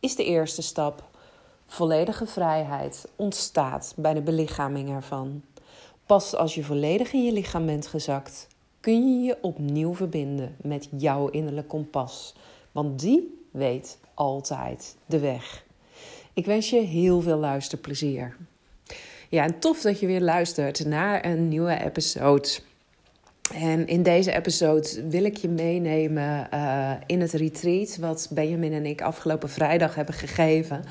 [0.00, 1.04] is de eerste stap.
[1.66, 5.42] Volledige vrijheid ontstaat bij de belichaming ervan.
[6.06, 8.46] Pas als je volledig in je lichaam bent gezakt,
[8.80, 12.34] kun je je opnieuw verbinden met jouw innerlijk kompas.
[12.72, 15.64] Want die weet altijd de weg.
[16.32, 18.36] Ik wens je heel veel luisterplezier.
[19.28, 22.48] Ja, en tof dat je weer luistert naar een nieuwe episode.
[23.54, 28.86] En in deze episode wil ik je meenemen uh, in het retreat wat Benjamin en
[28.86, 30.84] ik afgelopen vrijdag hebben gegeven.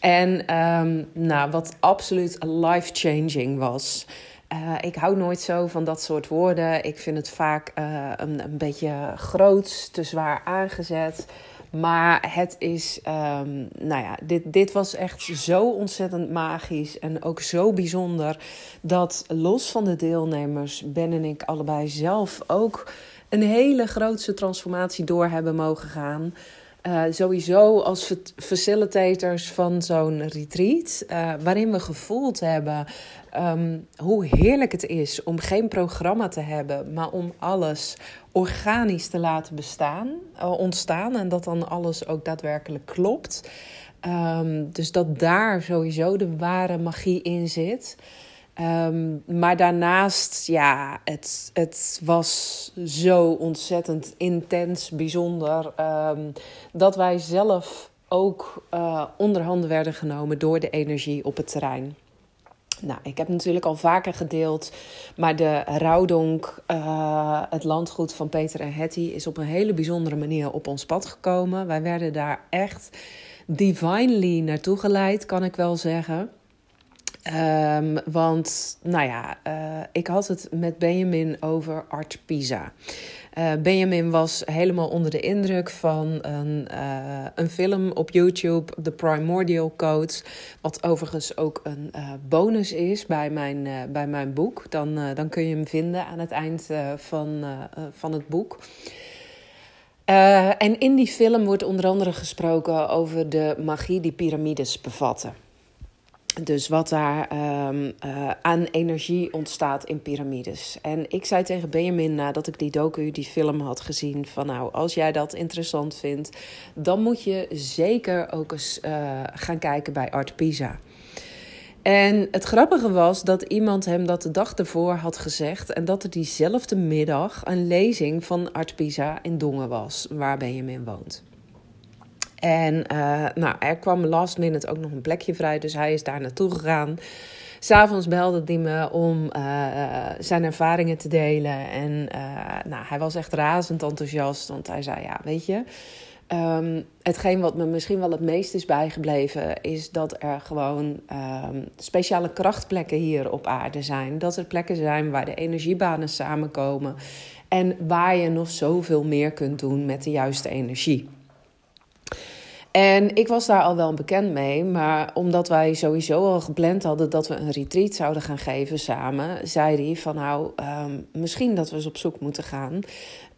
[0.00, 4.06] En um, nou, wat absoluut life-changing was.
[4.52, 6.84] Uh, ik hou nooit zo van dat soort woorden.
[6.84, 11.26] Ik vind het vaak uh, een, een beetje groot, te zwaar aangezet.
[11.70, 17.40] Maar het is, um, nou ja, dit, dit was echt zo ontzettend magisch en ook
[17.40, 18.38] zo bijzonder
[18.80, 22.92] dat los van de deelnemers Ben en ik allebei zelf ook
[23.28, 26.34] een hele grootse transformatie door hebben mogen gaan.
[26.82, 32.86] Uh, sowieso als facilitators van zo'n retreat, uh, waarin we gevoeld hebben
[33.36, 37.96] um, hoe heerlijk het is om geen programma te hebben, maar om alles
[38.38, 43.50] organisch te laten bestaan, uh, ontstaan en dat dan alles ook daadwerkelijk klopt.
[44.06, 47.96] Um, dus dat daar sowieso de ware magie in zit.
[48.60, 55.72] Um, maar daarnaast, ja, het, het was zo ontzettend intens, bijzonder.
[55.80, 56.32] Um,
[56.72, 61.96] dat wij zelf ook uh, onderhanden werden genomen door de energie op het terrein.
[62.80, 64.72] Nou, ik heb natuurlijk al vaker gedeeld,
[65.16, 70.16] maar de Rouwdonk, uh, het landgoed van Peter en Hetty, is op een hele bijzondere
[70.16, 71.66] manier op ons pad gekomen.
[71.66, 72.98] Wij werden daar echt
[73.46, 76.30] divinely naartoe geleid, kan ik wel zeggen.
[77.34, 82.72] Um, want, nou ja, uh, ik had het met Benjamin over Art Pisa.
[83.38, 88.90] Uh, Benjamin was helemaal onder de indruk van een, uh, een film op YouTube, The
[88.90, 90.12] Primordial Code.
[90.60, 91.92] Wat overigens ook een
[92.28, 94.70] bonus is bij mijn, bij mijn boek.
[94.70, 97.44] Dan, dan kun je hem vinden aan het eind van,
[97.92, 98.58] van het boek.
[100.58, 105.47] en in die film wordt onder andere gesproken over de magie die piramides bevatten.
[106.42, 107.28] Dus wat daar
[107.68, 110.78] um, uh, aan energie ontstaat in piramides.
[110.82, 114.72] En ik zei tegen Benjamin nadat ik die docu, die film had gezien: van nou,
[114.72, 116.36] als jij dat interessant vindt,
[116.74, 120.78] dan moet je zeker ook eens uh, gaan kijken bij Art Pisa.
[121.82, 125.72] En het grappige was dat iemand hem dat de dag ervoor had gezegd.
[125.72, 130.84] En dat er diezelfde middag een lezing van Art Pisa in Dongen was, waar Benjamin
[130.84, 131.22] woont.
[132.38, 136.02] En uh, nou, er kwam last minute ook nog een plekje vrij, dus hij is
[136.02, 136.98] daar naartoe gegaan.
[137.58, 141.70] S'avonds belde hij me om uh, zijn ervaringen te delen.
[141.70, 142.04] En
[142.68, 145.64] nou, hij was echt razend enthousiast, want hij zei: Ja, weet je.
[146.32, 151.68] Um, hetgeen wat me misschien wel het meest is bijgebleven, is dat er gewoon um,
[151.76, 154.18] speciale krachtplekken hier op aarde zijn.
[154.18, 156.94] Dat er plekken zijn waar de energiebanen samenkomen
[157.48, 161.08] en waar je nog zoveel meer kunt doen met de juiste energie.
[162.70, 167.10] En ik was daar al wel bekend mee, maar omdat wij sowieso al gepland hadden
[167.10, 170.50] dat we een retreat zouden gaan geven samen, zei hij van nou,
[170.84, 172.80] um, misschien dat we eens op zoek moeten gaan.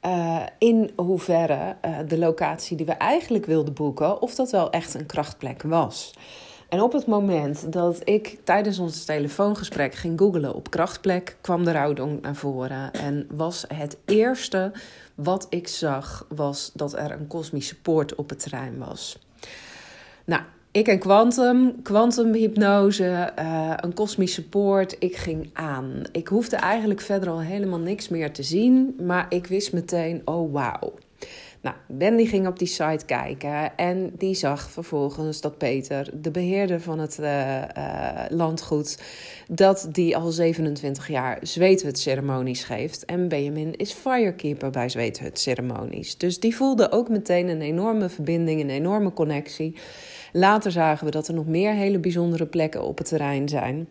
[0.06, 4.94] Uh, in hoeverre uh, de locatie die we eigenlijk wilden boeken, of dat wel echt
[4.94, 6.12] een krachtplek was.
[6.68, 11.72] En op het moment dat ik tijdens ons telefoongesprek ging googlen op krachtplek, kwam de
[11.72, 12.92] rouwdonk naar voren.
[12.92, 14.72] En was het eerste
[15.22, 19.18] wat ik zag, was dat er een kosmische poort op het terrein was.
[20.24, 20.42] Nou,
[20.72, 24.96] ik en Quantum, kwantumhypnose, uh, een kosmische poort.
[24.98, 26.02] Ik ging aan.
[26.12, 30.52] Ik hoefde eigenlijk verder al helemaal niks meer te zien, maar ik wist meteen, oh
[30.52, 30.92] wauw.
[31.62, 36.30] Nou, Ben die ging op die site kijken en die zag vervolgens dat Peter, de
[36.30, 39.02] beheerder van het uh, uh, landgoed,
[39.48, 43.04] dat die al 27 jaar zweethut-ceremonies geeft.
[43.04, 46.16] En Benjamin is firekeeper bij zweethut-ceremonies.
[46.16, 49.76] Dus die voelde ook meteen een enorme verbinding, een enorme connectie.
[50.32, 53.88] Later zagen we dat er nog meer hele bijzondere plekken op het terrein zijn.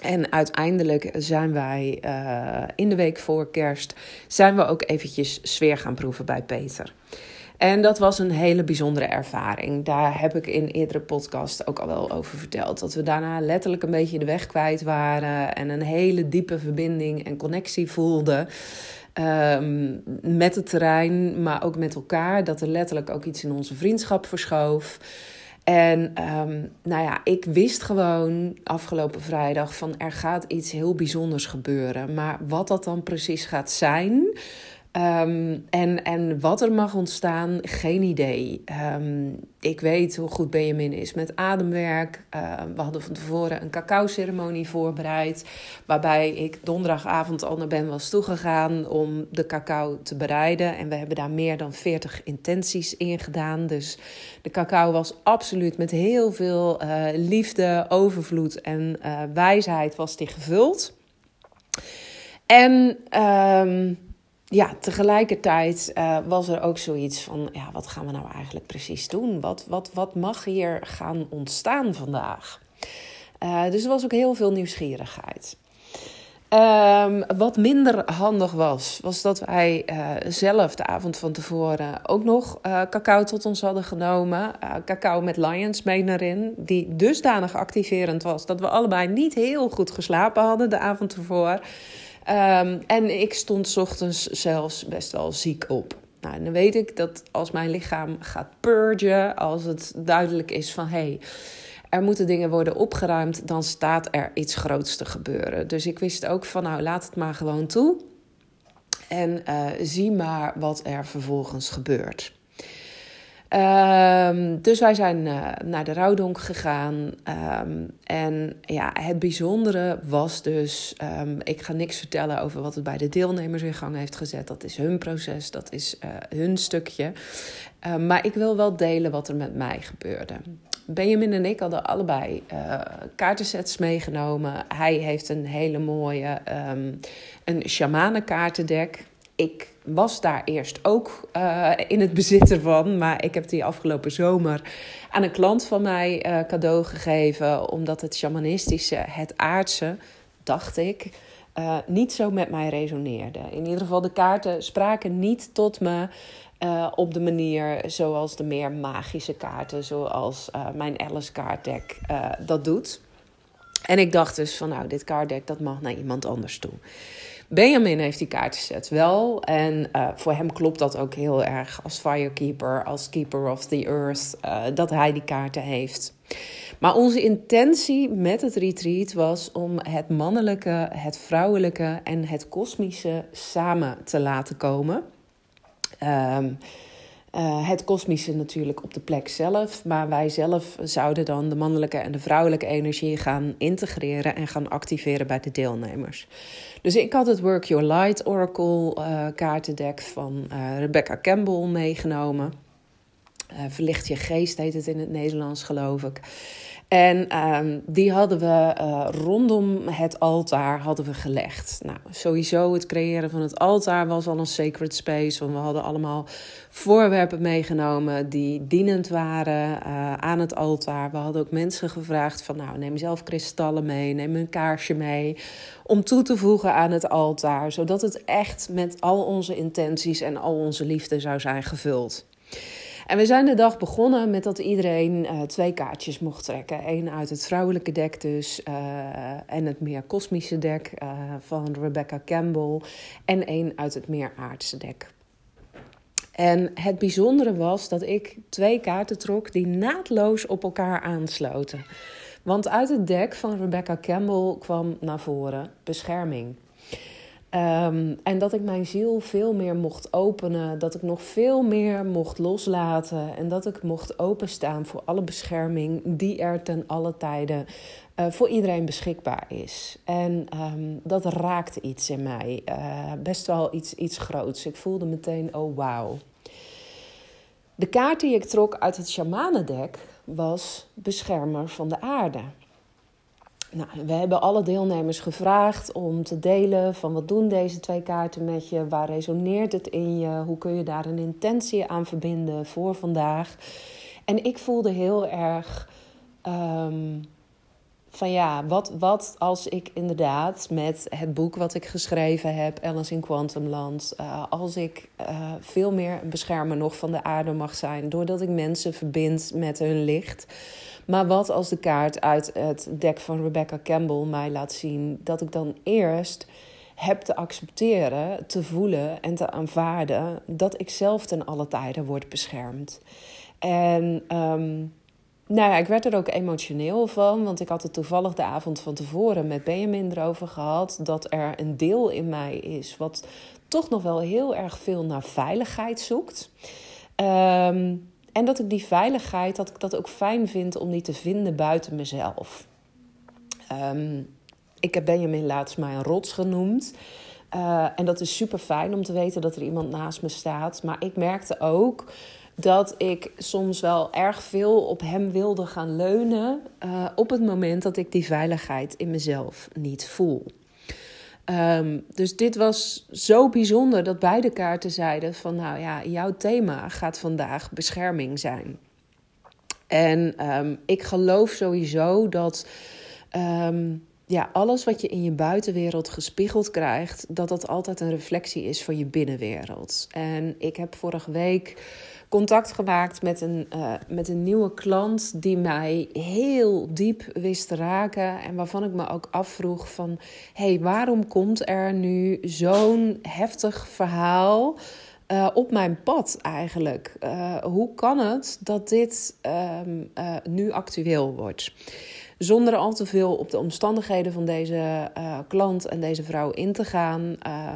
[0.00, 3.94] En uiteindelijk zijn wij uh, in de week voor kerst
[4.26, 6.94] zijn we ook eventjes sfeer gaan proeven bij Peter.
[7.56, 9.84] En dat was een hele bijzondere ervaring.
[9.84, 12.80] Daar heb ik in eerdere podcasts ook al wel over verteld.
[12.80, 17.24] Dat we daarna letterlijk een beetje de weg kwijt waren en een hele diepe verbinding
[17.24, 18.48] en connectie voelden.
[19.12, 22.44] Ehm, met het terrein, maar ook met elkaar.
[22.44, 24.98] Dat er letterlijk ook iets in onze vriendschap verschoof.
[25.68, 31.46] En ehm, nou ja, ik wist gewoon afgelopen vrijdag van er gaat iets heel bijzonders
[31.46, 32.14] gebeuren.
[32.14, 34.38] Maar wat dat dan precies gaat zijn,
[34.92, 38.64] Um, en, en wat er mag ontstaan, geen idee.
[38.94, 42.24] Um, ik weet hoe goed Benjamin is met ademwerk.
[42.36, 45.44] Uh, we hadden van tevoren een cacao-ceremonie voorbereid.
[45.86, 50.76] Waarbij ik donderdagavond al naar Ben was toegegaan om de cacao te bereiden.
[50.76, 53.66] En we hebben daar meer dan 40 intenties in gedaan.
[53.66, 53.98] Dus
[54.42, 60.26] de cacao was absoluut met heel veel uh, liefde, overvloed en uh, wijsheid was die
[60.26, 60.96] gevuld.
[62.46, 62.98] En...
[64.48, 69.08] ja, tegelijkertijd uh, was er ook zoiets van: ja, wat gaan we nou eigenlijk precies
[69.08, 69.40] doen?
[69.40, 72.60] Wat, wat, wat mag hier gaan ontstaan vandaag?
[73.42, 75.56] Uh, dus er was ook heel veel nieuwsgierigheid.
[76.54, 82.24] Um, wat minder handig was, was dat wij uh, zelf de avond van tevoren ook
[82.24, 82.60] nog
[82.90, 84.52] cacao tot ons hadden genomen.
[84.84, 89.90] cacao met Lions mee erin, die dusdanig activerend was dat we allebei niet heel goed
[89.90, 91.60] geslapen hadden de avond ervoor.
[92.20, 95.96] Um, en ik stond ochtends zelfs best wel ziek op.
[96.20, 100.72] Nou, en dan weet ik dat als mijn lichaam gaat purgen, als het duidelijk is
[100.72, 101.20] van hé, hey,
[101.88, 105.68] er moeten dingen worden opgeruimd, dan staat er iets groots te gebeuren.
[105.68, 107.96] Dus ik wist ook van nou, laat het maar gewoon toe.
[109.08, 112.32] En uh, zie maar wat er vervolgens gebeurt.
[113.56, 117.12] Um, dus wij zijn uh, naar de rouwdonk gegaan.
[117.64, 120.96] Um, en ja, het bijzondere was dus...
[121.20, 124.46] Um, ik ga niks vertellen over wat het bij de deelnemers in gang heeft gezet.
[124.46, 127.12] Dat is hun proces, dat is uh, hun stukje.
[128.06, 130.34] maar ik wil wel delen wat er met mij gebeurde.
[130.86, 132.80] Benjamin en ik hadden allebei uh,
[133.14, 134.64] kaartensets meegenomen.
[134.74, 136.38] Hij heeft een hele mooie
[136.70, 137.00] um,
[137.44, 139.04] een shamanenkaartendek
[139.38, 142.98] ik was daar eerst ook uh, in het bezitten van.
[142.98, 144.62] Maar ik heb die afgelopen zomer
[145.10, 147.70] aan een klant van mij uh, cadeau gegeven.
[147.70, 149.96] Omdat het shamanistische, het aardse,
[150.42, 151.10] dacht ik,
[151.58, 153.38] uh, niet zo met mij resoneerde.
[153.50, 156.08] In ieder geval, de kaarten spraken niet tot me.
[156.94, 161.98] op de manier zoals de meer magische kaarten, zoals mijn Alice kaartdek
[162.38, 163.00] dat doet.
[163.84, 166.72] En ik dacht dus van nou, dit kaartdek dat mag naar iemand anders toe.
[167.48, 169.42] Benjamin heeft die kaartenset wel.
[169.42, 173.84] En uh, voor hem klopt dat ook heel erg als firekeeper, als keeper of the
[173.84, 176.14] earth, uh, dat hij die kaarten heeft.
[176.78, 183.24] Maar onze intentie met het retreat was om het mannelijke, het vrouwelijke en het kosmische
[183.32, 185.02] samen te laten komen.
[186.02, 186.58] Um,
[187.38, 191.96] uh, het kosmische natuurlijk op de plek zelf, maar wij zelf zouden dan de mannelijke
[191.96, 196.28] en de vrouwelijke energie gaan integreren en gaan activeren bij de deelnemers.
[196.82, 202.52] Dus ik had het Work Your Light Oracle uh, kaartendek van uh, Rebecca Campbell meegenomen.
[203.68, 206.20] Verlicht je geest heet het in het Nederlands, geloof ik.
[206.88, 211.80] En um, die hadden we uh, rondom het altaar hadden we gelegd.
[211.84, 215.38] Nou, sowieso het creëren van het altaar was al een sacred space.
[215.38, 216.26] Want we hadden allemaal
[216.68, 221.10] voorwerpen meegenomen die dienend waren uh, aan het altaar.
[221.10, 225.36] We hadden ook mensen gevraagd van nou, neem zelf kristallen mee, neem een kaarsje mee.
[225.84, 227.72] Om toe te voegen aan het altaar.
[227.72, 232.26] Zodat het echt met al onze intenties en al onze liefde zou zijn gevuld.
[233.08, 236.88] En we zijn de dag begonnen met dat iedereen uh, twee kaartjes mocht trekken.
[236.88, 238.74] Eén uit het vrouwelijke dek dus uh,
[239.46, 242.80] en het meer kosmische dek uh, van Rebecca Campbell.
[243.24, 245.10] En één uit het meer aardse dek.
[246.32, 251.84] En het bijzondere was dat ik twee kaarten trok die naadloos op elkaar aansloten.
[252.42, 256.54] Want uit het dek van Rebecca Campbell kwam naar voren bescherming.
[257.54, 262.04] Um, en dat ik mijn ziel veel meer mocht openen, dat ik nog veel meer
[262.04, 267.66] mocht loslaten en dat ik mocht openstaan voor alle bescherming die er ten alle tijden
[268.16, 269.98] uh, voor iedereen beschikbaar is.
[270.04, 274.66] En um, dat raakte iets in mij, uh, best wel iets, iets groots.
[274.66, 276.18] Ik voelde meteen, oh wauw.
[277.74, 282.40] De kaart die ik trok uit het shamanendek was beschermer van de aarde.
[283.70, 288.44] Nou, we hebben alle deelnemers gevraagd om te delen van wat doen deze twee kaarten
[288.44, 292.66] met je, waar resoneert het in je, hoe kun je daar een intentie aan verbinden
[292.66, 293.56] voor vandaag.
[294.24, 295.88] En ik voelde heel erg
[296.46, 297.22] um,
[298.08, 303.14] van ja, wat, wat als ik inderdaad met het boek wat ik geschreven heb, Alice
[303.14, 308.08] in Quantumland, uh, als ik uh, veel meer beschermer nog van de aarde mag zijn,
[308.08, 310.46] doordat ik mensen verbind met hun licht.
[311.08, 315.40] Maar wat als de kaart uit het dek van Rebecca Campbell mij laat zien dat
[315.40, 316.46] ik dan eerst
[316.94, 322.28] heb te accepteren, te voelen en te aanvaarden dat ik zelf ten alle tijden word
[322.28, 323.00] beschermd.
[323.58, 324.04] En
[324.36, 324.94] um,
[325.46, 328.80] nou ja, ik werd er ook emotioneel van, want ik had het toevallig de avond
[328.80, 333.26] van tevoren met Benjamin erover gehad dat er een deel in mij is wat
[333.68, 336.50] toch nog wel heel erg veel naar veiligheid zoekt.
[337.14, 337.94] Ehm,
[338.38, 341.56] en dat ik die veiligheid, dat ik dat ook fijn vind om die te vinden
[341.56, 342.66] buiten mezelf.
[343.72, 344.28] Um,
[344.80, 346.94] ik heb Benjamin laatst maar een rots genoemd.
[347.54, 350.82] Uh, en dat is super fijn om te weten dat er iemand naast me staat.
[350.82, 352.12] Maar ik merkte ook
[352.54, 356.60] dat ik soms wel erg veel op hem wilde gaan leunen.
[356.84, 360.44] Uh, op het moment dat ik die veiligheid in mezelf niet voel.
[361.50, 366.88] Um, dus dit was zo bijzonder dat beide kaarten zeiden van nou ja, jouw thema
[366.88, 368.78] gaat vandaag bescherming zijn.
[369.86, 372.66] En um, ik geloof sowieso dat
[373.36, 378.64] um, ja, alles wat je in je buitenwereld gespiegeld krijgt, dat dat altijd een reflectie
[378.64, 380.06] is van je binnenwereld.
[380.10, 381.76] En ik heb vorige week
[382.28, 387.74] contact gemaakt met een, uh, met een nieuwe klant die mij heel diep wist te
[387.74, 388.40] raken.
[388.40, 390.18] En waarvan ik me ook afvroeg van...
[390.52, 394.78] hey, waarom komt er nu zo'n heftig verhaal...
[395.32, 397.16] Uh, op mijn pad eigenlijk.
[397.20, 399.80] Uh, hoe kan het dat dit uh,
[400.44, 401.72] nu actueel wordt?
[402.38, 406.72] Zonder al te veel op de omstandigheden van deze uh, klant en deze vrouw in
[406.72, 407.20] te gaan.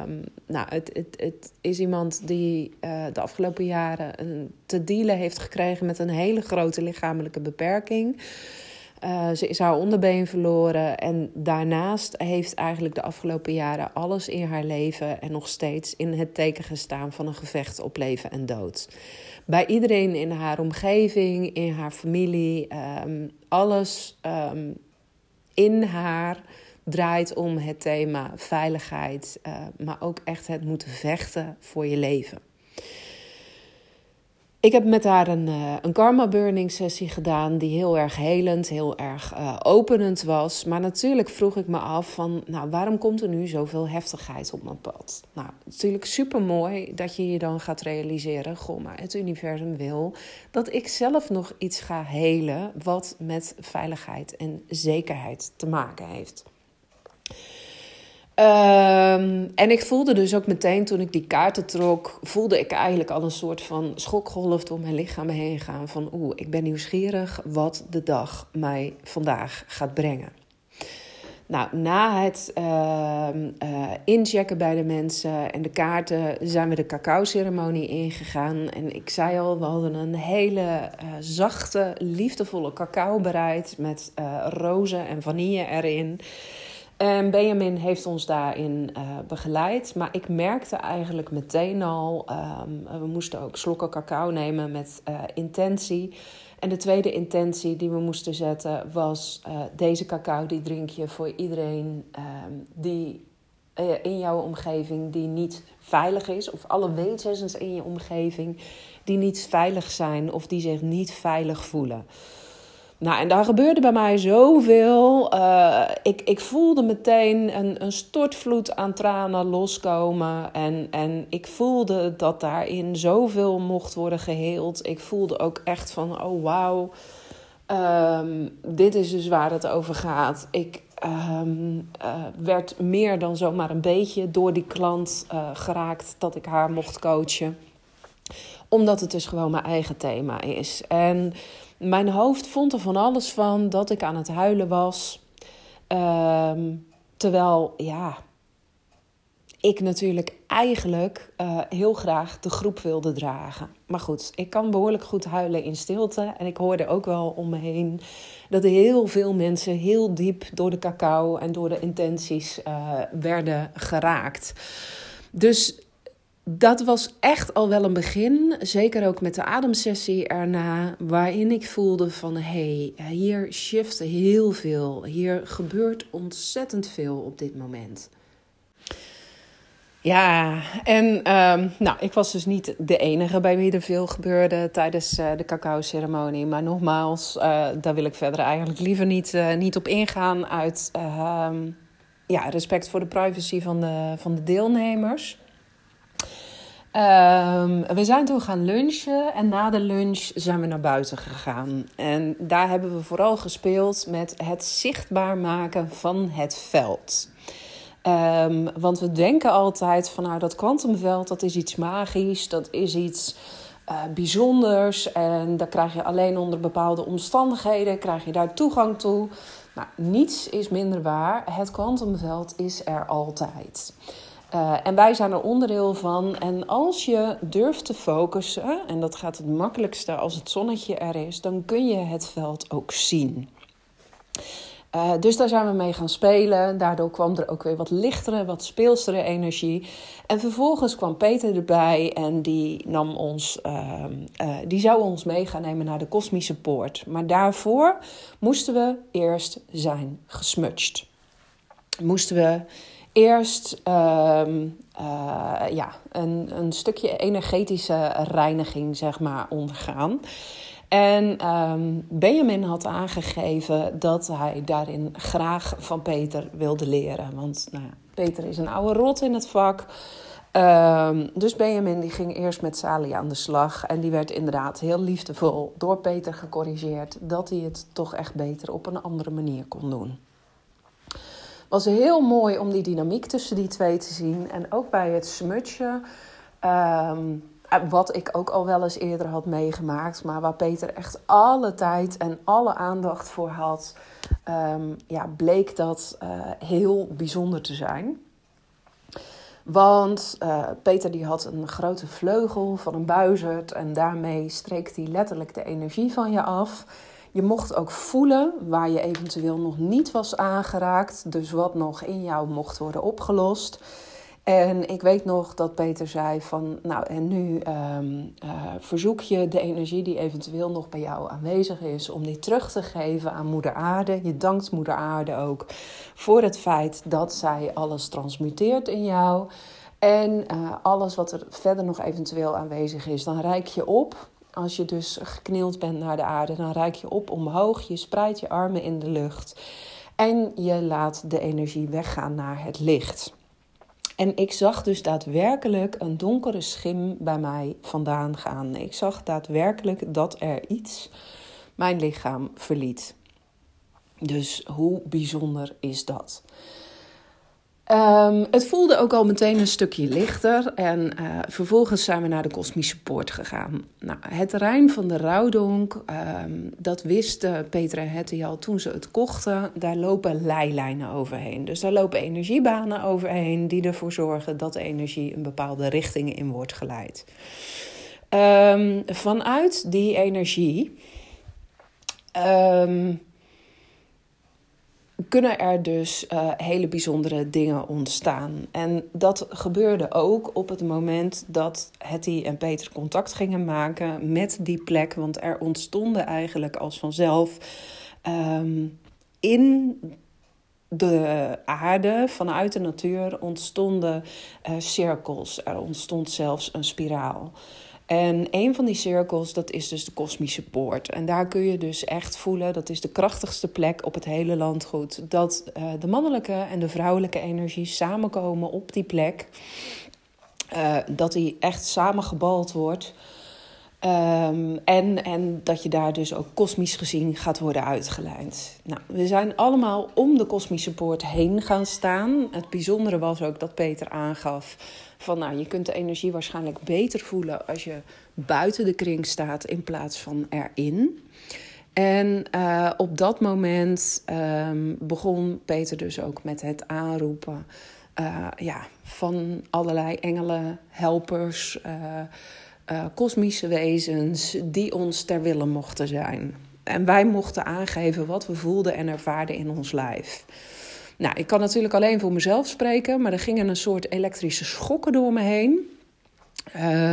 [0.07, 5.17] Um, nou, het, het, het, is iemand die uh, de afgelopen jaren een, te dealen
[5.17, 8.21] heeft gekregen met een hele grote lichamelijke beperking.
[9.03, 14.45] Uh, ze is haar onderbeen verloren en daarnaast heeft eigenlijk de afgelopen jaren alles in
[14.45, 18.45] haar leven en nog steeds in het teken gestaan van een gevecht op leven en
[18.45, 18.87] dood.
[19.45, 22.67] Bij iedereen in haar omgeving, in haar familie,
[23.05, 24.77] um, alles um,
[25.53, 26.43] in haar
[26.83, 32.39] draait om het thema veiligheid, uh, maar ook echt het moeten vechten voor je leven.
[34.63, 38.69] Ik heb met haar een, uh, een karma burning sessie gedaan die heel erg helend,
[38.69, 40.63] heel erg uh, openend was.
[40.63, 44.63] Maar natuurlijk vroeg ik me af van, nou, waarom komt er nu zoveel heftigheid op
[44.63, 45.23] mijn pad?
[45.33, 50.13] Nou, natuurlijk super mooi dat je je dan gaat realiseren, goh, maar het universum wil
[50.51, 56.43] dat ik zelf nog iets ga helen wat met veiligheid en zekerheid te maken heeft.
[58.35, 63.09] Um, en ik voelde dus ook meteen toen ik die kaarten trok, voelde ik eigenlijk
[63.09, 65.87] al een soort van schokgolf door mijn lichaam heen gaan.
[65.87, 70.29] Van oeh, ik ben nieuwsgierig wat de dag mij vandaag gaat brengen.
[71.45, 73.27] Nou, na het uh,
[74.05, 78.69] inchecken bij de mensen en de kaarten zijn we de cacao-ceremonie ingegaan.
[78.69, 84.45] En ik zei al, we hadden een hele uh, zachte, liefdevolle cacao bereid met uh,
[84.49, 86.19] rozen en vanille erin.
[86.97, 89.95] En Benjamin heeft ons daarin uh, begeleid.
[89.95, 95.19] Maar ik merkte eigenlijk meteen al, um, we moesten ook slokken cacao nemen met uh,
[95.33, 96.13] intentie.
[96.59, 101.07] En de tweede intentie die we moesten zetten was: uh, deze cacao die drink je
[101.07, 102.05] voor iedereen
[102.45, 103.25] um, die
[104.01, 106.49] in jouw omgeving die niet veilig is.
[106.49, 108.57] Of alle wezens in je omgeving
[109.03, 112.05] die niet veilig zijn of die zich niet veilig voelen.
[113.03, 115.33] Nou, en daar gebeurde bij mij zoveel.
[115.33, 120.53] Uh, ik, ik voelde meteen een, een stortvloed aan tranen loskomen.
[120.53, 124.87] En, en ik voelde dat daarin zoveel mocht worden geheeld.
[124.87, 126.91] Ik voelde ook echt van, oh wauw,
[128.21, 130.47] um, dit is dus waar het over gaat.
[130.51, 136.35] Ik um, uh, werd meer dan zomaar een beetje door die klant uh, geraakt dat
[136.35, 137.57] ik haar mocht coachen.
[138.67, 140.83] Omdat het dus gewoon mijn eigen thema is.
[140.87, 141.33] En
[141.83, 145.21] mijn hoofd vond er van alles van dat ik aan het huilen was.
[145.87, 146.87] Um,
[147.17, 148.17] terwijl, ja,
[149.59, 153.69] ik natuurlijk eigenlijk uh, heel graag de groep wilde dragen.
[153.87, 156.33] Maar goed, ik kan behoorlijk goed huilen in stilte.
[156.37, 157.99] En ik hoorde ook wel om me heen
[158.49, 163.71] dat heel veel mensen heel diep door de cacao en door de intenties uh, werden
[163.73, 164.53] geraakt.
[165.31, 165.81] Dus
[166.43, 168.55] dat was echt al wel een begin.
[168.59, 170.95] Zeker ook met de ademsessie erna.
[170.99, 175.03] Waarin ik voelde van hé, hey, hier shift heel veel.
[175.03, 178.09] Hier gebeurt ontzettend veel op dit moment.
[180.01, 184.71] Ja, en um, nou, ik was dus niet de enige bij wie er veel gebeurde
[184.71, 186.45] tijdens uh, de cacao-ceremonie.
[186.45, 190.91] Maar nogmaals, uh, daar wil ik verder eigenlijk liever niet, uh, niet op ingaan uit
[192.27, 195.37] ja, respect voor de privacy van de, van de deelnemers.
[196.95, 201.87] Um, we zijn toen gaan lunchen en na de lunch zijn we naar buiten gegaan.
[201.95, 207.29] En daar hebben we vooral gespeeld met het zichtbaar maken van het veld.
[208.07, 212.95] Um, want we denken altijd van nou dat kwantumveld dat is iets magisch, dat is
[212.95, 213.35] iets
[213.89, 219.27] uh, bijzonders en daar krijg je alleen onder bepaalde omstandigheden krijg je daar toegang toe.
[219.75, 221.43] Nou, niets is minder waar.
[221.51, 223.93] Het kwantumveld is er altijd.
[224.55, 226.37] Uh, en wij zijn er onderdeel van.
[226.37, 231.15] En als je durft te focussen, en dat gaat het makkelijkste als het zonnetje er
[231.15, 233.49] is, dan kun je het veld ook zien.
[234.95, 236.77] Uh, dus daar zijn we mee gaan spelen.
[236.77, 239.87] Daardoor kwam er ook weer wat lichtere, wat speelstere energie.
[240.25, 244.05] En vervolgens kwam Peter erbij en die nam ons, uh,
[244.67, 247.05] die zou ons mee gaan nemen naar de kosmische poort.
[247.07, 247.97] Maar daarvoor
[248.39, 251.05] moesten we eerst zijn gesmutst.
[252.01, 252.61] Moesten we
[253.13, 254.67] eerst ehm,
[255.71, 260.19] ja, een, een stukje energetische reiniging, zeg maar, ondergaan.
[260.93, 267.35] En um, Benjamin had aangegeven dat hij daarin graag van Peter wilde leren.
[267.35, 269.85] Want nou Peter is een oude rot in het vak.
[270.51, 273.85] Um, dus Benjamin die ging eerst met Sali aan de slag.
[273.85, 277.17] En die werd inderdaad heel liefdevol door Peter gecorrigeerd.
[277.21, 280.19] Dat hij het toch echt beter op een andere manier kon doen.
[281.73, 284.51] Was heel mooi om die dynamiek tussen die twee te zien.
[284.51, 286.01] En ook bij het smutje.
[286.65, 291.19] Um, eh, wat ik ook al wel eens eerder had meegemaakt, maar waar Peter echt
[291.25, 293.95] alle tijd en alle aandacht voor had,
[294.49, 298.21] um, ja, bleek dat uh, heel bijzonder te zijn.
[299.63, 305.05] Want uh, Peter die had een grote vleugel van een buizerd en daarmee streekt hij
[305.05, 306.85] letterlijk de energie van je af.
[307.33, 312.23] Je mocht ook voelen waar je eventueel nog niet was aangeraakt, dus wat nog in
[312.23, 313.79] jou mocht worden opgelost.
[314.43, 317.61] En ik weet nog dat Peter zei van, nou en nu
[317.97, 318.49] um, uh,
[318.79, 322.83] verzoek je de energie die eventueel nog bij jou aanwezig is, om die terug te
[322.83, 324.19] geven aan Moeder Aarde.
[324.23, 325.65] Je dankt Moeder Aarde ook
[326.13, 329.47] voor het feit dat zij alles transmuteert in jou.
[329.99, 334.15] En uh, alles wat er verder nog eventueel aanwezig is, dan reik je op.
[334.53, 337.81] Als je dus geknield bent naar de aarde, dan reik je op omhoog.
[337.87, 339.61] Je spreidt je armen in de lucht.
[340.15, 343.33] En je laat de energie weggaan naar het licht.
[344.15, 348.75] En ik zag dus daadwerkelijk een donkere schim bij mij vandaan gaan.
[348.75, 351.09] Ik zag daadwerkelijk dat er iets
[351.75, 353.15] mijn lichaam verliet.
[354.19, 356.43] Dus hoe bijzonder is dat?
[357.91, 362.43] Um, het voelde ook al meteen een stukje lichter en uh, vervolgens zijn we naar
[362.43, 363.85] de kosmische poort gegaan.
[363.99, 366.03] Nou, het terrein van de Rouwdonk,
[366.45, 369.71] um, dat wisten Peter en Hetty al toen ze het kochten.
[369.73, 371.65] Daar lopen leilijnen overheen.
[371.65, 376.49] Dus daar lopen energiebanen overheen die ervoor zorgen dat de energie een bepaalde richting in
[376.49, 377.25] wordt geleid.
[378.29, 380.97] Um, vanuit die energie
[385.29, 388.65] kunnen er dus uh, hele bijzondere dingen ontstaan.
[388.71, 394.57] En dat gebeurde ook op het moment dat Hetty en Peter contact gingen maken met
[394.61, 395.13] die plek.
[395.13, 397.57] Want er ontstonden eigenlijk als vanzelf
[398.27, 398.99] um,
[399.39, 399.99] in
[400.87, 404.23] de aarde, vanuit de natuur, ontstonden
[404.69, 405.63] uh, cirkels.
[405.63, 407.51] Er ontstond zelfs een spiraal.
[408.05, 411.09] En een van die cirkels, dat is dus de kosmische poort.
[411.09, 414.55] En daar kun je dus echt voelen, dat is de krachtigste plek op het hele
[414.55, 419.47] landgoed, dat uh, de mannelijke en de vrouwelijke energie samenkomen op die plek.
[420.75, 423.13] Uh, dat die echt samengebald wordt.
[424.05, 428.79] Um, en, en dat je daar dus ook kosmisch gezien gaat worden uitgelijnd.
[428.83, 432.47] Nou, we zijn allemaal om de kosmische poort heen gaan staan.
[432.51, 434.77] Het bijzondere was ook dat Peter aangaf
[435.23, 437.97] van nou, je kunt de energie waarschijnlijk beter voelen als je
[438.33, 441.19] buiten de kring staat in plaats van erin.
[441.93, 444.23] En uh, op dat moment
[444.69, 447.65] um, begon Peter dus ook met het aanroepen
[448.19, 456.55] uh, ja, van allerlei engelen, helpers, uh, kosmische wezens die ons ter wille mochten zijn.
[456.83, 460.45] En wij mochten aangeven wat we voelden en ervaarden in ons lijf.
[461.23, 465.11] Nou, ik kan natuurlijk alleen voor mezelf spreken, maar er gingen een soort elektrische schokken
[465.11, 465.97] door me heen.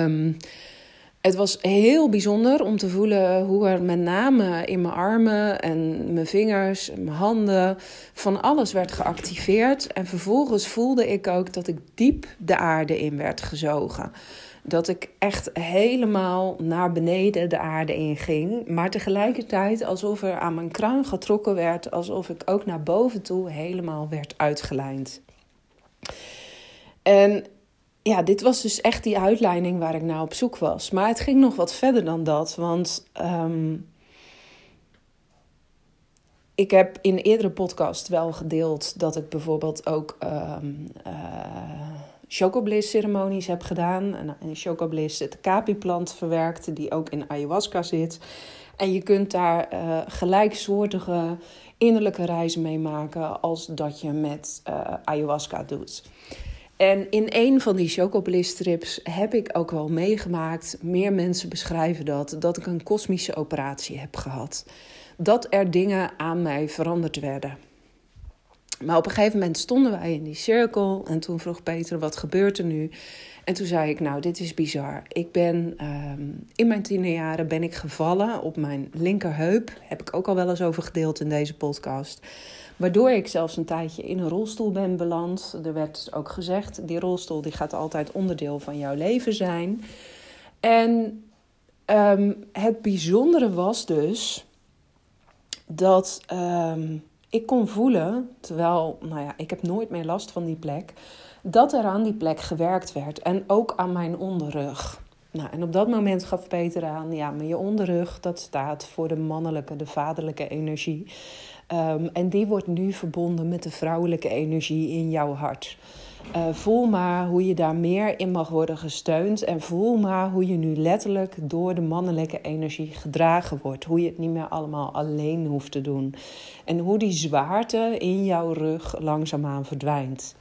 [0.03, 0.37] Um,
[1.21, 6.13] het was heel bijzonder om te voelen hoe er met name in mijn armen en
[6.13, 7.77] mijn vingers, mijn handen,
[8.13, 9.93] van alles werd geactiveerd.
[9.93, 14.13] En vervolgens voelde ik ook dat ik diep de aarde in werd gezogen.
[14.63, 18.69] Dat ik echt helemaal naar beneden de aarde inging.
[18.69, 21.91] Maar tegelijkertijd alsof er aan mijn kruin getrokken werd.
[21.91, 25.21] Alsof ik ook naar boven toe helemaal werd uitgelijnd.
[27.03, 27.45] En
[28.03, 30.91] ja, dit was dus echt die uitleiding waar ik naar op zoek was.
[30.91, 32.55] Maar het ging nog wat verder dan dat.
[32.55, 33.89] Want um,
[36.55, 42.00] ik heb in eerdere podcast wel gedeeld dat ik bijvoorbeeld ook um, uh,
[42.33, 44.15] chocobliss ceremonies heb gedaan.
[44.15, 44.57] En in
[45.19, 48.19] het capi-plant verwerkt, die ook in ayahuasca zit.
[48.77, 51.37] En je kunt daar uh, gelijksoortige
[51.79, 56.03] innerlijke reizen mee maken als dat je met uh, ayahuasca doet.
[56.77, 58.61] En in een van die chocobliss
[59.03, 64.17] heb ik ook wel meegemaakt, meer mensen beschrijven dat, dat ik een kosmische operatie heb
[64.17, 64.67] gehad.
[65.17, 67.70] Dat er dingen aan mij veranderd werden.
[68.85, 72.17] Maar op een gegeven moment stonden wij in die cirkel en toen vroeg Peter, wat
[72.17, 72.91] gebeurt er nu?
[73.45, 75.03] En toen zei ik, nou, dit is bizar.
[75.09, 79.73] Ik ben um, in mijn tienerjaren ben ik gevallen op mijn linkerheup.
[79.81, 82.27] Heb ik ook al wel eens over gedeeld in deze podcast.
[82.77, 85.59] Waardoor ik zelfs een tijdje in een rolstoel ben beland.
[85.65, 89.83] Er werd ook gezegd, die rolstoel die gaat altijd onderdeel van jouw leven zijn.
[90.61, 91.23] En
[91.87, 94.47] um, het bijzondere was dus
[95.67, 100.57] dat um, ik kon voelen, terwijl, nou ja, ik heb nooit meer last van die
[100.57, 100.93] plek,
[101.43, 103.19] dat er aan die plek gewerkt werd.
[103.19, 105.03] En ook aan mijn onderrug.
[105.31, 109.09] Nou, en op dat moment gaf Peter aan, ja, maar je onderrug, dat staat voor
[109.09, 111.07] de mannelijke, de vaderlijke energie.
[111.73, 115.79] Um, en die wordt nu verbonden met de vrouwelijke energie in jouw hart.
[116.37, 119.45] Uh, voel maar hoe je daar meer in mag worden gesteund.
[119.45, 123.85] En voel maar hoe je nu letterlijk door de mannelijke energie gedragen wordt.
[123.85, 126.15] Hoe je het niet meer allemaal alleen hoeft te doen.
[126.71, 130.35] En hoe die zwaarte in jouw rug langzaamaan verdwijnt.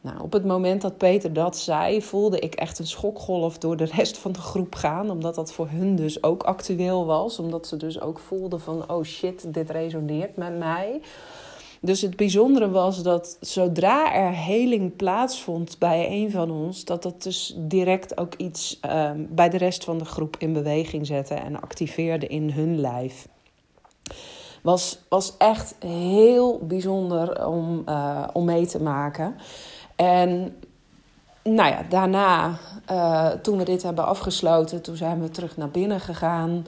[0.00, 3.84] Nou, op het moment dat Peter dat zei, voelde ik echt een schokgolf door de
[3.84, 5.10] rest van de groep gaan.
[5.10, 7.38] Omdat dat voor hun dus ook actueel was.
[7.38, 11.00] Omdat ze dus ook voelden van, oh shit, dit resoneert met mij.
[11.80, 17.22] Dus het bijzondere was dat zodra er heling plaatsvond bij een van ons, dat dat
[17.22, 21.60] dus direct ook iets uh, bij de rest van de groep in beweging zette en
[21.60, 23.28] activeerde in hun lijf.
[24.62, 29.36] Was, was echt heel bijzonder om, uh, om mee te maken.
[29.96, 30.56] En
[31.42, 32.58] nou ja, daarna,
[32.90, 36.66] uh, toen we dit hebben afgesloten, toen zijn we terug naar binnen gegaan.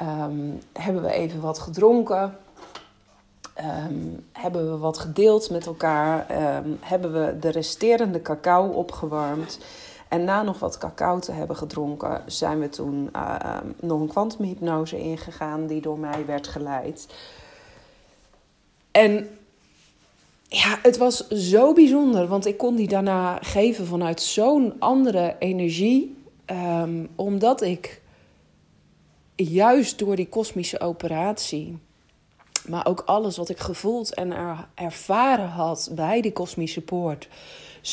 [0.00, 2.36] Um, hebben we even wat gedronken.
[3.86, 6.26] Um, hebben we wat gedeeld met elkaar.
[6.56, 9.58] Um, hebben we de resterende cacao opgewarmd.
[10.08, 14.98] En na nog wat cacao te hebben gedronken, zijn we toen uh, nog een kwantumhypnose
[14.98, 17.06] ingegaan, die door mij werd geleid.
[18.90, 19.28] En
[20.48, 26.16] ja, het was zo bijzonder, want ik kon die daarna geven vanuit zo'n andere energie.
[26.46, 28.00] Um, omdat ik
[29.36, 31.78] juist door die kosmische operatie,
[32.68, 37.28] maar ook alles wat ik gevoeld en er, ervaren had bij die kosmische poort,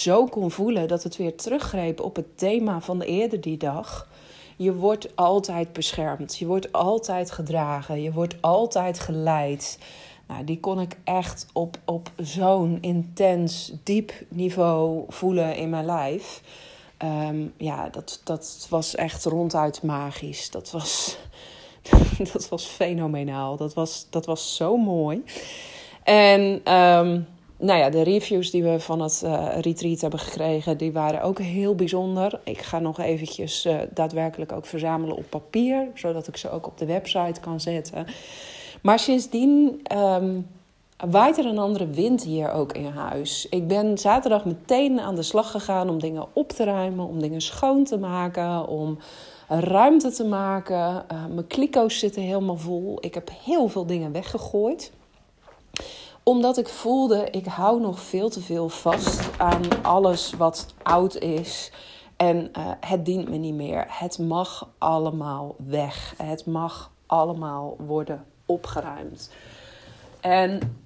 [0.01, 4.08] zo kon voelen dat het weer teruggreep op het thema van de eerder die dag.
[4.55, 9.79] Je wordt altijd beschermd, je wordt altijd gedragen, je wordt altijd geleid.
[10.27, 16.41] Nou, die kon ik echt op, op zo'n intens, diep niveau voelen in mijn lijf.
[17.03, 20.51] Um, ja, dat, dat was echt ronduit magisch.
[20.51, 21.17] Dat was,
[22.34, 23.58] dat was fenomenaal.
[23.58, 25.23] Dat was, dat was zo mooi.
[26.03, 30.91] En um, nou ja, de reviews die we van het uh, retreat hebben gekregen, die
[30.91, 32.39] waren ook heel bijzonder.
[32.43, 36.77] Ik ga nog eventjes uh, daadwerkelijk ook verzamelen op papier, zodat ik ze ook op
[36.77, 38.05] de website kan zetten.
[38.81, 40.47] Maar sindsdien um,
[41.09, 43.47] waait er een andere wind hier ook in huis.
[43.49, 47.41] Ik ben zaterdag meteen aan de slag gegaan om dingen op te ruimen, om dingen
[47.41, 48.97] schoon te maken, om
[49.47, 51.05] ruimte te maken.
[51.11, 52.97] Uh, mijn kliko's zitten helemaal vol.
[52.99, 54.91] Ik heb heel veel dingen weggegooid
[56.25, 61.71] omdat ik voelde, ik hou nog veel te veel vast aan alles wat oud is.
[62.15, 63.85] En uh, het dient me niet meer.
[63.88, 66.13] Het mag allemaal weg.
[66.17, 69.31] Het mag allemaal worden opgeruimd.
[70.19, 70.77] En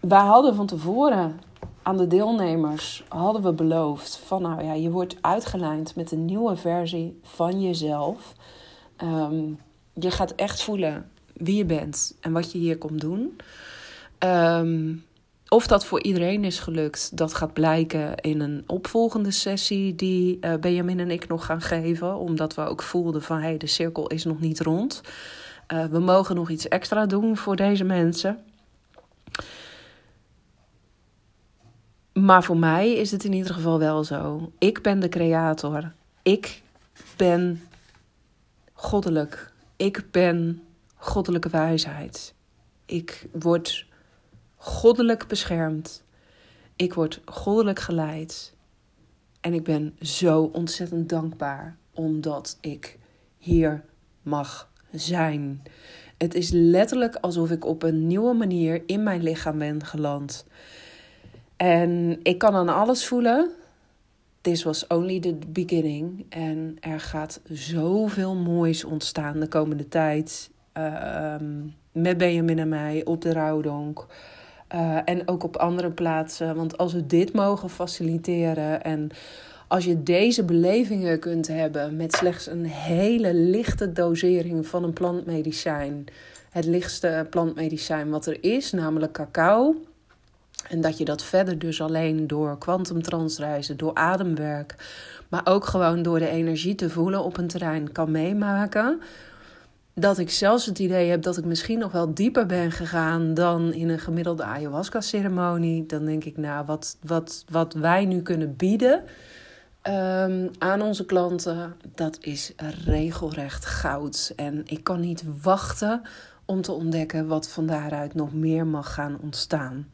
[0.00, 1.40] wij hadden van tevoren
[1.82, 6.56] aan de deelnemers hadden we beloofd van nou ja, je wordt uitgelijnd met een nieuwe
[6.56, 8.34] versie van jezelf.
[9.02, 9.58] Um,
[9.94, 13.36] je gaat echt voelen wie je bent en wat je hier komt doen.
[14.18, 15.04] Um,
[15.48, 20.54] of dat voor iedereen is gelukt, dat gaat blijken in een opvolgende sessie die uh,
[20.54, 22.16] Benjamin en ik nog gaan geven.
[22.16, 25.00] Omdat we ook voelden van hey, de cirkel is nog niet rond.
[25.72, 28.44] Uh, we mogen nog iets extra doen voor deze mensen.
[32.12, 34.52] Maar voor mij is het in ieder geval wel zo.
[34.58, 35.92] Ik ben de creator.
[36.22, 36.62] Ik
[37.16, 37.62] ben
[38.72, 39.52] goddelijk.
[39.76, 40.62] Ik ben
[40.96, 42.34] goddelijke wijsheid.
[42.86, 43.86] Ik word
[44.58, 46.04] goddelijk beschermd.
[46.76, 48.54] Ik word goddelijk geleid.
[49.40, 52.98] En ik ben zo ontzettend dankbaar omdat ik
[53.38, 53.84] hier
[54.22, 55.62] mag zijn.
[56.18, 60.46] Het is letterlijk alsof ik op een nieuwe manier in mijn lichaam ben geland.
[61.56, 63.50] En ik kan aan alles voelen.
[64.40, 66.26] This was only the beginning.
[66.28, 70.50] En er gaat zoveel moois ontstaan de komende tijd.
[70.78, 71.34] Uh,
[71.92, 74.06] met Benjamin en mij op de Rouwdonk.
[74.74, 76.56] Uh, en ook op andere plaatsen.
[76.56, 79.10] Want als we dit mogen faciliteren en
[79.68, 86.04] als je deze belevingen kunt hebben met slechts een hele lichte dosering van een plantmedicijn.
[86.50, 89.76] Het lichtste plantmedicijn wat er is, namelijk cacao.
[90.68, 94.74] En dat je dat verder dus alleen door kwantumtransreizen, door ademwerk,
[95.28, 99.00] maar ook gewoon door de energie te voelen op een terrein kan meemaken.
[99.98, 103.72] Dat ik zelfs het idee heb dat ik misschien nog wel dieper ben gegaan dan
[103.72, 105.86] in een gemiddelde ayahuasca-ceremonie.
[105.86, 109.02] Dan denk ik, nou, wat, wat, wat wij nu kunnen bieden
[109.82, 112.52] um, aan onze klanten, dat is
[112.84, 114.32] regelrecht goud.
[114.36, 116.02] En ik kan niet wachten
[116.44, 119.86] om te ontdekken wat van daaruit nog meer mag gaan ontstaan.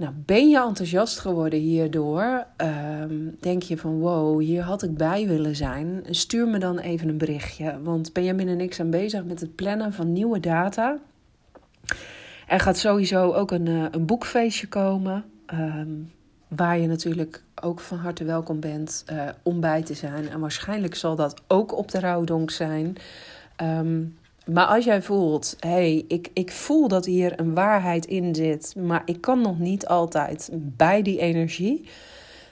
[0.00, 2.46] Nou, ben je enthousiast geworden hierdoor?
[2.56, 6.02] Um, denk je van wow, hier had ik bij willen zijn?
[6.10, 7.82] Stuur me dan even een berichtje.
[7.82, 10.98] Want Benjamin en ik zijn bezig met het plannen van nieuwe data.
[12.46, 15.24] Er gaat sowieso ook een, uh, een boekfeestje komen.
[15.54, 16.12] Um,
[16.48, 20.28] waar je natuurlijk ook van harte welkom bent uh, om bij te zijn.
[20.28, 22.96] En waarschijnlijk zal dat ook op de Rouwdonk zijn.
[23.62, 24.18] Um,
[24.52, 28.74] maar als jij voelt, hé, hey, ik, ik voel dat hier een waarheid in zit,
[28.76, 31.88] maar ik kan nog niet altijd bij die energie,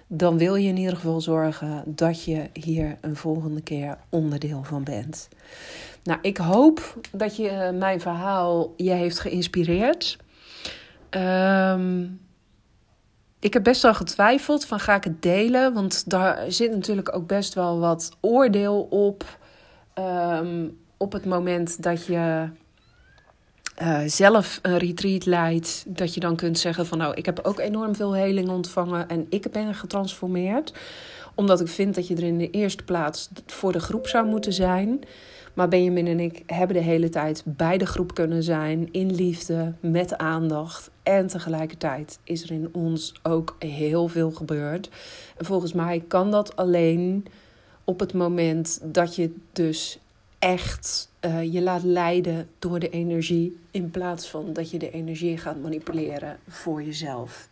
[0.07, 4.85] dan wil je in ieder geval zorgen dat je hier een volgende keer onderdeel van
[4.85, 5.29] bent.
[6.03, 10.17] Nou, ik hoop dat je uh, mijn verhaal je heeft geïnspireerd.
[11.11, 12.21] Um,
[13.41, 17.27] ik heb best wel getwijfeld van ga ik het delen, want daar zit natuurlijk ook
[17.27, 19.39] best wel wat oordeel op.
[19.95, 22.49] Um, op het moment dat je
[23.83, 27.59] uh, zelf een retreat leidt, dat je dan kunt zeggen van nou, ik heb ook
[27.59, 30.73] enorm veel heling ontvangen en ik ben getransformeerd.
[31.35, 34.53] Omdat ik vind dat je er in de eerste plaats voor de groep zou moeten
[34.53, 35.01] zijn.
[35.55, 39.73] Maar Benjamin en ik hebben de hele tijd bij de groep kunnen zijn, in liefde,
[39.81, 40.91] met aandacht.
[41.03, 44.91] En tegelijkertijd is er in ons ook heel veel gebeurd.
[45.37, 47.27] En volgens mij kan dat alleen
[47.85, 49.99] op het moment dat je dus
[50.39, 53.61] echt uh, je laat leiden door de energie.
[53.71, 57.49] In plaats van dat je de energie gaat manipuleren voor jezelf.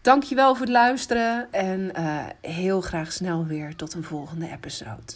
[0.00, 5.12] Dankjewel voor het luisteren en uh, heel graag snel weer tot een volgende episode.